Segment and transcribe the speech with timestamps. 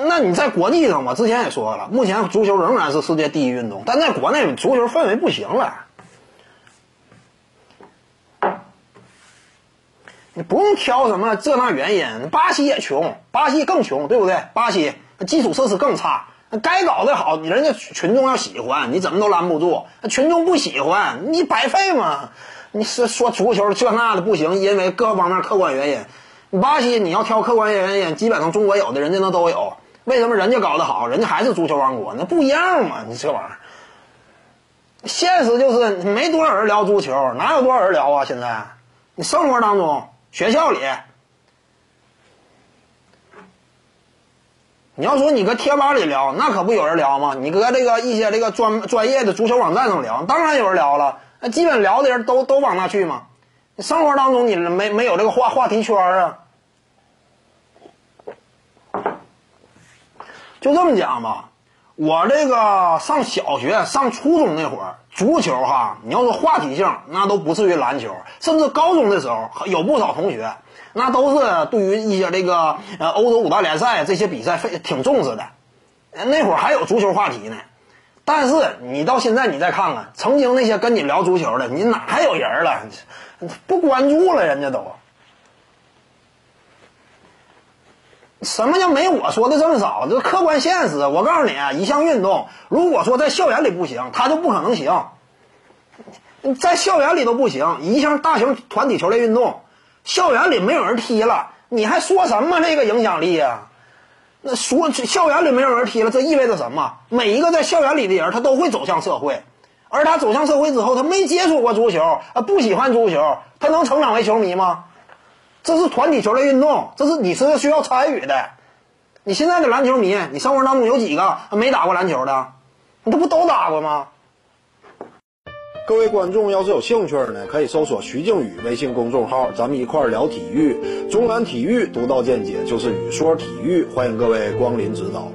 [0.00, 5.86] 那你在国际上我，之前也说了，目前足球仍然是世界第一运动，但在国内足球氛围不行了。
[10.34, 14.44] 你不用挑什么这那原因，巴西也穷，巴西更穷，对不对？
[14.54, 14.92] 巴西
[15.26, 16.28] 基础设施更差，
[16.62, 19.86] 该搞得好，人家群众要喜欢，你怎么都拦不住。
[20.08, 22.30] 群众不喜欢，你白费嘛。
[22.70, 26.60] 你是说足球这那的不行，因为各方面客观原因。
[26.60, 29.72] 巴西你要挑客观原因，基本上中国有的人家那都有。
[30.08, 32.14] 为什么人家搞得好，人家还是足球王国？
[32.14, 33.04] 那不一样嘛？
[33.06, 33.58] 你这玩意儿，
[35.04, 38.24] 现实就是没多少人聊足球，哪有多少人聊啊？
[38.24, 38.64] 现在
[39.14, 40.08] 你生活当中。
[40.30, 40.78] 学校里，
[44.94, 47.34] 你要说你搁贴吧里聊，那可不有人聊吗？
[47.40, 51.20] 你搁这个一些这个专专业的足球网站上聊，当然有人聊了。
[51.40, 53.22] 那基本聊的人都都往那去嘛。
[53.78, 56.40] 生活当中你没没有这个话话题圈啊？
[60.60, 61.46] 就这么讲吧。
[61.94, 68.14] 我这个上小学、上初中那会儿，足球哈，你要说话题性，那都不至于篮球。
[68.38, 70.52] 甚至高中的时候，有不少同学，
[70.92, 75.46] 那都是对于一些这个呃欧洲五大联赛这些比赛非挺重视的。
[76.12, 77.56] 那会儿还有足球话题呢。
[78.24, 82.82] 但是你到现在你再看看，曾经那些跟你聊足球的，你哪还有人了？
[83.66, 84.92] 不关注了，人家都。
[88.42, 90.06] 什么叫没我说的这么少？
[90.08, 90.98] 这客观现实。
[90.98, 95.06] 我告诉你，一项运动，如果说在校园里不行，它就不可能行。
[96.60, 99.60] 在校园里都不行，一项大型团体球类运动，
[100.04, 103.66] 校园里没有人踢了，你还说什么这个影响力啊？
[104.40, 106.98] 那说校园里没有人踢了，这意味着什么？
[107.08, 109.42] 每一个在校园里的人，他都会走向社会，
[109.88, 114.84] 而他走向社会之后，他没接触过足球，啊，不喜欢足球，他能成长为球迷吗？
[115.68, 118.34] 这是团体球类运动，这是你是需要参与的。
[119.22, 122.46] 你现在的篮球迷，你生活当中有几个没打过篮球的？
[123.04, 124.08] 你这不都打过吗？
[125.86, 131.06] 各位观众要是有兴趣呢，可以搜索徐静宇微信公众号，咱们一块聊体育。
[131.10, 135.28] 中南体育独到见解就是语说体育，欢迎各位光临指导。